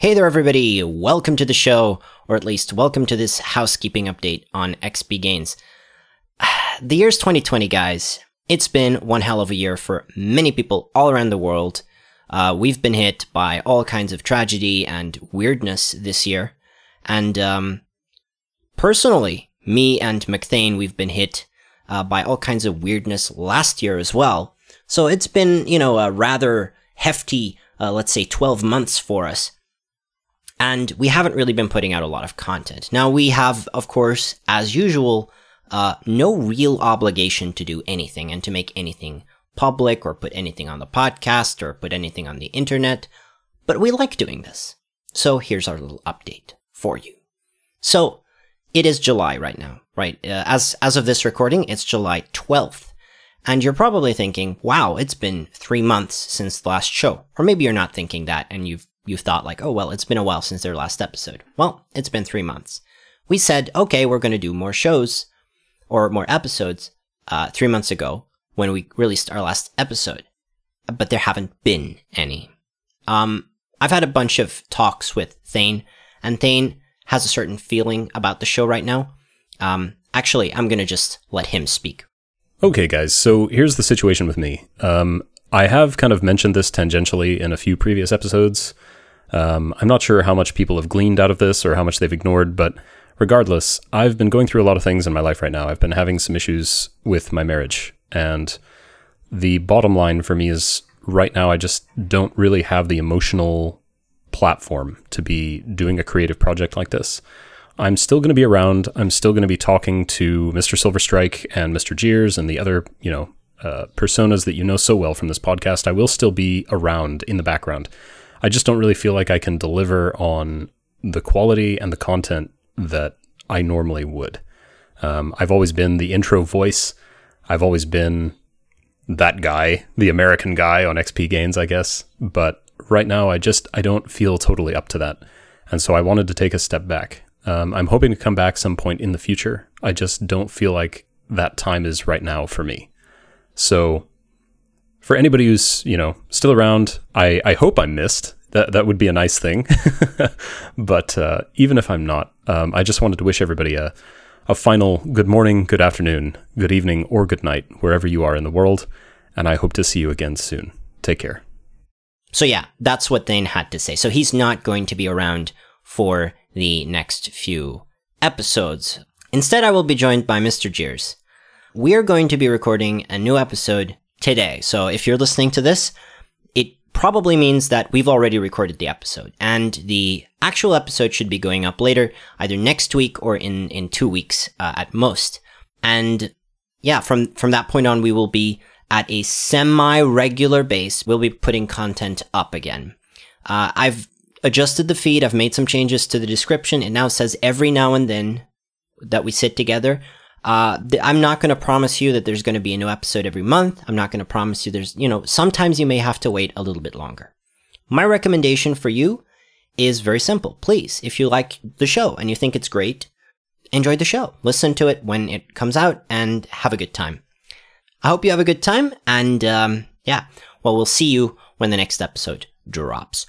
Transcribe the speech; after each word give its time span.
Hey 0.00 0.14
there, 0.14 0.26
everybody. 0.26 0.80
Welcome 0.84 1.34
to 1.34 1.44
the 1.44 1.52
show, 1.52 1.98
or 2.28 2.36
at 2.36 2.44
least 2.44 2.72
welcome 2.72 3.04
to 3.06 3.16
this 3.16 3.40
housekeeping 3.40 4.04
update 4.04 4.44
on 4.54 4.76
XP 4.76 5.20
Gains. 5.20 5.56
The 6.80 6.94
year's 6.94 7.18
2020, 7.18 7.66
guys. 7.66 8.20
It's 8.48 8.68
been 8.68 8.94
one 9.04 9.22
hell 9.22 9.40
of 9.40 9.50
a 9.50 9.56
year 9.56 9.76
for 9.76 10.06
many 10.14 10.52
people 10.52 10.92
all 10.94 11.10
around 11.10 11.30
the 11.30 11.36
world. 11.36 11.82
Uh, 12.30 12.54
we've 12.56 12.80
been 12.80 12.94
hit 12.94 13.26
by 13.32 13.58
all 13.66 13.84
kinds 13.84 14.12
of 14.12 14.22
tragedy 14.22 14.86
and 14.86 15.18
weirdness 15.32 15.96
this 15.98 16.28
year. 16.28 16.52
And 17.06 17.36
um, 17.36 17.80
personally, 18.76 19.50
me 19.66 20.00
and 20.00 20.24
McThane, 20.26 20.78
we've 20.78 20.96
been 20.96 21.08
hit 21.08 21.48
uh, 21.88 22.04
by 22.04 22.22
all 22.22 22.36
kinds 22.36 22.64
of 22.64 22.84
weirdness 22.84 23.32
last 23.32 23.82
year 23.82 23.98
as 23.98 24.14
well. 24.14 24.54
So 24.86 25.08
it's 25.08 25.26
been, 25.26 25.66
you 25.66 25.80
know, 25.80 25.98
a 25.98 26.12
rather 26.12 26.72
hefty, 26.94 27.58
uh, 27.80 27.90
let's 27.90 28.12
say 28.12 28.24
12 28.24 28.62
months 28.62 29.00
for 29.00 29.26
us 29.26 29.50
and 30.60 30.90
we 30.92 31.08
haven't 31.08 31.34
really 31.34 31.52
been 31.52 31.68
putting 31.68 31.92
out 31.92 32.02
a 32.02 32.08
lot 32.08 32.24
of 32.24 32.36
content. 32.36 32.90
Now, 32.92 33.08
we 33.08 33.30
have, 33.30 33.68
of 33.72 33.88
course, 33.88 34.36
as 34.48 34.74
usual, 34.74 35.30
uh, 35.70 35.94
no 36.06 36.34
real 36.36 36.78
obligation 36.78 37.52
to 37.54 37.64
do 37.64 37.82
anything 37.86 38.32
and 38.32 38.42
to 38.44 38.50
make 38.50 38.72
anything 38.74 39.22
public 39.56 40.06
or 40.06 40.14
put 40.14 40.32
anything 40.34 40.68
on 40.68 40.78
the 40.78 40.86
podcast 40.86 41.62
or 41.62 41.74
put 41.74 41.92
anything 41.92 42.28
on 42.28 42.38
the 42.38 42.46
internet, 42.46 43.08
but 43.66 43.80
we 43.80 43.90
like 43.90 44.16
doing 44.16 44.42
this. 44.42 44.76
So 45.14 45.38
here's 45.38 45.66
our 45.66 45.78
little 45.78 46.02
update 46.06 46.54
for 46.72 46.96
you. 46.96 47.14
So 47.80 48.22
it 48.72 48.86
is 48.86 49.00
July 49.00 49.36
right 49.36 49.58
now, 49.58 49.80
right? 49.96 50.18
Uh, 50.24 50.44
as 50.46 50.76
as 50.80 50.96
of 50.96 51.06
this 51.06 51.24
recording, 51.24 51.64
it's 51.64 51.84
July 51.84 52.22
12th. 52.32 52.92
And 53.46 53.64
you're 53.64 53.72
probably 53.72 54.12
thinking, 54.12 54.58
wow, 54.62 54.96
it's 54.96 55.14
been 55.14 55.48
three 55.52 55.82
months 55.82 56.14
since 56.14 56.60
the 56.60 56.68
last 56.68 56.92
show. 56.92 57.24
Or 57.36 57.44
maybe 57.44 57.64
you're 57.64 57.72
not 57.72 57.94
thinking 57.94 58.26
that 58.26 58.46
and 58.50 58.68
you've 58.68 58.86
you've 59.08 59.20
thought 59.20 59.44
like, 59.44 59.62
oh, 59.62 59.72
well, 59.72 59.90
it's 59.90 60.04
been 60.04 60.18
a 60.18 60.22
while 60.22 60.42
since 60.42 60.62
their 60.62 60.74
last 60.74 61.00
episode. 61.00 61.42
Well, 61.56 61.86
it's 61.94 62.08
been 62.08 62.24
three 62.24 62.42
months. 62.42 62.80
We 63.28 63.38
said, 63.38 63.70
okay, 63.74 64.06
we're 64.06 64.18
going 64.18 64.32
to 64.32 64.38
do 64.38 64.54
more 64.54 64.72
shows 64.72 65.26
or 65.88 66.10
more 66.10 66.26
episodes 66.28 66.90
uh, 67.28 67.50
three 67.50 67.68
months 67.68 67.90
ago 67.90 68.26
when 68.54 68.72
we 68.72 68.88
released 68.96 69.30
our 69.30 69.42
last 69.42 69.70
episode, 69.78 70.24
but 70.86 71.10
there 71.10 71.18
haven't 71.18 71.52
been 71.62 71.96
any. 72.14 72.50
Um, 73.06 73.48
I've 73.80 73.90
had 73.90 74.04
a 74.04 74.08
bunch 74.08 74.38
of 74.38 74.62
talks 74.70 75.14
with 75.14 75.36
Thane, 75.44 75.84
and 76.22 76.40
Thane 76.40 76.80
has 77.06 77.24
a 77.24 77.28
certain 77.28 77.56
feeling 77.56 78.10
about 78.14 78.40
the 78.40 78.46
show 78.46 78.66
right 78.66 78.84
now. 78.84 79.14
Um, 79.60 79.96
actually, 80.12 80.52
I'm 80.54 80.68
going 80.68 80.78
to 80.78 80.84
just 80.84 81.18
let 81.30 81.46
him 81.46 81.66
speak. 81.66 82.04
Okay, 82.62 82.88
guys, 82.88 83.14
so 83.14 83.46
here's 83.46 83.76
the 83.76 83.82
situation 83.82 84.26
with 84.26 84.36
me. 84.36 84.66
Um, 84.80 85.22
I 85.52 85.68
have 85.68 85.96
kind 85.96 86.12
of 86.12 86.22
mentioned 86.22 86.56
this 86.56 86.70
tangentially 86.70 87.38
in 87.38 87.52
a 87.52 87.56
few 87.56 87.76
previous 87.76 88.12
episodes. 88.12 88.74
Um, 89.30 89.74
I'm 89.80 89.88
not 89.88 90.02
sure 90.02 90.22
how 90.22 90.34
much 90.34 90.54
people 90.54 90.76
have 90.76 90.88
gleaned 90.88 91.20
out 91.20 91.30
of 91.30 91.38
this 91.38 91.66
or 91.66 91.74
how 91.74 91.84
much 91.84 91.98
they've 91.98 92.12
ignored, 92.12 92.56
but 92.56 92.74
regardless, 93.18 93.80
I've 93.92 94.16
been 94.16 94.30
going 94.30 94.46
through 94.46 94.62
a 94.62 94.64
lot 94.64 94.76
of 94.76 94.82
things 94.82 95.06
in 95.06 95.12
my 95.12 95.20
life 95.20 95.42
right 95.42 95.52
now. 95.52 95.68
I've 95.68 95.80
been 95.80 95.92
having 95.92 96.18
some 96.18 96.36
issues 96.36 96.90
with 97.04 97.32
my 97.32 97.42
marriage. 97.42 97.94
And 98.12 98.58
the 99.30 99.58
bottom 99.58 99.94
line 99.94 100.22
for 100.22 100.34
me 100.34 100.48
is 100.48 100.82
right 101.02 101.34
now, 101.34 101.50
I 101.50 101.56
just 101.56 101.86
don't 102.08 102.32
really 102.36 102.62
have 102.62 102.88
the 102.88 102.98
emotional 102.98 103.82
platform 104.30 105.02
to 105.10 105.22
be 105.22 105.60
doing 105.60 105.98
a 105.98 106.04
creative 106.04 106.38
project 106.38 106.76
like 106.76 106.90
this. 106.90 107.20
I'm 107.78 107.96
still 107.96 108.20
going 108.20 108.28
to 108.28 108.34
be 108.34 108.44
around. 108.44 108.88
I'm 108.96 109.10
still 109.10 109.32
going 109.32 109.42
to 109.42 109.48
be 109.48 109.56
talking 109.56 110.04
to 110.06 110.52
Mr. 110.52 110.76
Silverstrike 110.76 111.46
and 111.54 111.74
Mr. 111.74 111.94
Jeers 111.94 112.36
and 112.36 112.50
the 112.50 112.58
other, 112.58 112.84
you 113.00 113.10
know, 113.10 113.34
uh, 113.62 113.86
personas 113.96 114.44
that 114.44 114.54
you 114.54 114.64
know 114.64 114.76
so 114.76 114.96
well 114.96 115.14
from 115.14 115.28
this 115.28 115.38
podcast. 115.38 115.86
I 115.86 115.92
will 115.92 116.08
still 116.08 116.30
be 116.30 116.66
around 116.70 117.22
in 117.24 117.36
the 117.36 117.42
background. 117.42 117.88
I 118.42 118.48
just 118.48 118.66
don't 118.66 118.78
really 118.78 118.94
feel 118.94 119.12
like 119.12 119.30
I 119.30 119.38
can 119.38 119.58
deliver 119.58 120.16
on 120.16 120.70
the 121.02 121.20
quality 121.20 121.78
and 121.78 121.92
the 121.92 121.96
content 121.96 122.52
that 122.76 123.16
I 123.48 123.62
normally 123.62 124.04
would. 124.04 124.40
Um, 125.02 125.34
I've 125.38 125.50
always 125.50 125.72
been 125.72 125.96
the 125.96 126.12
intro 126.12 126.42
voice. 126.42 126.94
I've 127.48 127.62
always 127.62 127.84
been 127.84 128.34
that 129.08 129.40
guy, 129.40 129.86
the 129.96 130.08
American 130.08 130.54
guy 130.54 130.84
on 130.84 130.96
XP 130.96 131.30
Gains, 131.30 131.56
I 131.56 131.66
guess. 131.66 132.04
But 132.20 132.62
right 132.88 133.06
now, 133.06 133.30
I 133.30 133.38
just 133.38 133.68
I 133.74 133.82
don't 133.82 134.10
feel 134.10 134.38
totally 134.38 134.74
up 134.74 134.88
to 134.88 134.98
that, 134.98 135.22
and 135.70 135.80
so 135.80 135.94
I 135.94 136.00
wanted 136.00 136.28
to 136.28 136.34
take 136.34 136.54
a 136.54 136.58
step 136.58 136.86
back. 136.86 137.22
Um, 137.46 137.72
I'm 137.72 137.86
hoping 137.86 138.10
to 138.10 138.16
come 138.16 138.34
back 138.34 138.56
some 138.56 138.76
point 138.76 139.00
in 139.00 139.12
the 139.12 139.18
future. 139.18 139.68
I 139.82 139.92
just 139.92 140.26
don't 140.26 140.50
feel 140.50 140.72
like 140.72 141.06
that 141.30 141.56
time 141.56 141.86
is 141.86 142.06
right 142.06 142.22
now 142.22 142.46
for 142.46 142.64
me. 142.64 142.90
So 143.54 144.06
for 145.08 145.16
anybody 145.16 145.46
who's 145.46 145.82
you 145.86 145.96
know 145.96 146.14
still 146.28 146.52
around, 146.52 146.98
I 147.14 147.40
I 147.42 147.54
hope 147.54 147.78
I'm 147.78 147.94
missed. 147.94 148.34
That 148.50 148.72
that 148.72 148.86
would 148.86 148.98
be 148.98 149.08
a 149.08 149.12
nice 149.12 149.38
thing. 149.38 149.66
but 150.78 151.16
uh, 151.16 151.40
even 151.54 151.78
if 151.78 151.90
I'm 151.90 152.04
not, 152.04 152.34
um, 152.46 152.74
I 152.74 152.82
just 152.82 153.00
wanted 153.00 153.16
to 153.16 153.24
wish 153.24 153.40
everybody 153.40 153.74
a 153.74 153.94
a 154.48 154.54
final 154.54 154.98
good 155.10 155.26
morning, 155.26 155.64
good 155.64 155.80
afternoon, 155.80 156.36
good 156.58 156.72
evening, 156.72 157.04
or 157.04 157.24
good 157.24 157.42
night 157.42 157.64
wherever 157.80 158.06
you 158.06 158.22
are 158.22 158.36
in 158.36 158.44
the 158.44 158.50
world. 158.50 158.86
And 159.34 159.48
I 159.48 159.54
hope 159.54 159.72
to 159.74 159.84
see 159.84 160.00
you 160.00 160.10
again 160.10 160.36
soon. 160.36 160.72
Take 161.00 161.20
care. 161.20 161.42
So 162.30 162.44
yeah, 162.44 162.66
that's 162.78 163.10
what 163.10 163.24
Thane 163.24 163.46
had 163.46 163.70
to 163.70 163.78
say. 163.78 163.96
So 163.96 164.10
he's 164.10 164.34
not 164.34 164.62
going 164.62 164.84
to 164.86 164.94
be 164.94 165.08
around 165.08 165.52
for 165.82 166.34
the 166.52 166.84
next 166.84 167.30
few 167.30 167.84
episodes. 168.20 169.00
Instead, 169.32 169.64
I 169.64 169.70
will 169.70 169.84
be 169.84 169.94
joined 169.94 170.26
by 170.26 170.38
Mr. 170.38 170.70
Jeers. 170.70 171.16
We're 171.74 172.02
going 172.02 172.28
to 172.28 172.36
be 172.36 172.48
recording 172.48 173.06
a 173.08 173.18
new 173.18 173.38
episode 173.38 173.96
today. 174.20 174.60
So 174.60 174.88
if 174.88 175.06
you're 175.06 175.16
listening 175.16 175.50
to 175.52 175.60
this, 175.60 175.92
it 176.54 176.68
probably 176.92 177.36
means 177.36 177.68
that 177.68 177.92
we've 177.92 178.08
already 178.08 178.38
recorded 178.38 178.78
the 178.78 178.88
episode 178.88 179.32
and 179.40 179.74
the 179.74 180.26
actual 180.42 180.74
episode 180.74 181.14
should 181.14 181.28
be 181.28 181.38
going 181.38 181.64
up 181.64 181.80
later, 181.80 182.12
either 182.38 182.56
next 182.56 182.94
week 182.94 183.22
or 183.22 183.36
in, 183.36 183.68
in 183.68 183.88
two 183.88 184.08
weeks 184.08 184.50
uh, 184.58 184.72
at 184.76 184.94
most. 184.94 185.40
And 185.82 186.34
yeah, 186.80 187.00
from, 187.00 187.32
from 187.34 187.50
that 187.52 187.68
point 187.68 187.86
on, 187.86 188.02
we 188.02 188.12
will 188.12 188.28
be 188.28 188.60
at 188.90 189.10
a 189.10 189.22
semi-regular 189.22 190.62
base. 190.62 191.06
We'll 191.06 191.18
be 191.18 191.30
putting 191.30 191.66
content 191.66 192.22
up 192.32 192.54
again. 192.54 192.94
Uh, 193.46 193.72
I've 193.74 194.08
adjusted 194.42 194.88
the 194.88 194.94
feed. 194.94 195.24
I've 195.24 195.34
made 195.34 195.54
some 195.54 195.66
changes 195.66 196.06
to 196.06 196.18
the 196.18 196.26
description. 196.26 196.82
It 196.82 196.90
now 196.90 197.08
says 197.08 197.36
every 197.42 197.70
now 197.70 197.94
and 197.94 198.08
then 198.08 198.42
that 199.00 199.24
we 199.24 199.30
sit 199.30 199.56
together. 199.56 200.00
Uh, 200.44 200.78
th- 200.78 201.02
I'm 201.04 201.20
not 201.20 201.40
going 201.40 201.50
to 201.50 201.56
promise 201.56 202.00
you 202.00 202.12
that 202.12 202.24
there's 202.24 202.42
going 202.42 202.54
to 202.54 202.60
be 202.60 202.74
a 202.74 202.78
new 202.78 202.88
episode 202.88 203.26
every 203.26 203.42
month. 203.42 203.82
I'm 203.86 203.96
not 203.96 204.10
going 204.10 204.20
to 204.20 204.24
promise 204.24 204.64
you 204.64 204.72
there's, 204.72 204.96
you 204.96 205.08
know, 205.08 205.24
sometimes 205.24 205.78
you 205.78 205.86
may 205.86 205.98
have 205.98 206.20
to 206.20 206.30
wait 206.30 206.52
a 206.56 206.62
little 206.62 206.82
bit 206.82 206.94
longer. 206.94 207.34
My 207.88 208.04
recommendation 208.04 208.74
for 208.74 208.88
you 208.88 209.24
is 209.76 210.00
very 210.00 210.20
simple. 210.20 210.58
Please, 210.60 211.00
if 211.02 211.18
you 211.18 211.28
like 211.28 211.58
the 211.78 211.86
show 211.86 212.14
and 212.16 212.30
you 212.30 212.36
think 212.36 212.54
it's 212.54 212.68
great, 212.68 213.08
enjoy 213.72 213.96
the 213.96 214.04
show. 214.04 214.34
Listen 214.42 214.74
to 214.74 214.88
it 214.88 215.04
when 215.04 215.28
it 215.28 215.54
comes 215.54 215.76
out 215.76 216.04
and 216.08 216.46
have 216.46 216.72
a 216.72 216.76
good 216.76 216.94
time. 216.94 217.22
I 218.02 218.08
hope 218.08 218.24
you 218.24 218.30
have 218.30 218.40
a 218.40 218.44
good 218.44 218.62
time 218.62 218.94
and, 219.06 219.44
um, 219.44 219.86
yeah, 220.04 220.24
well, 220.62 220.76
we'll 220.76 220.86
see 220.86 221.06
you 221.06 221.36
when 221.58 221.70
the 221.70 221.76
next 221.76 222.00
episode 222.00 222.46
drops. 222.68 223.26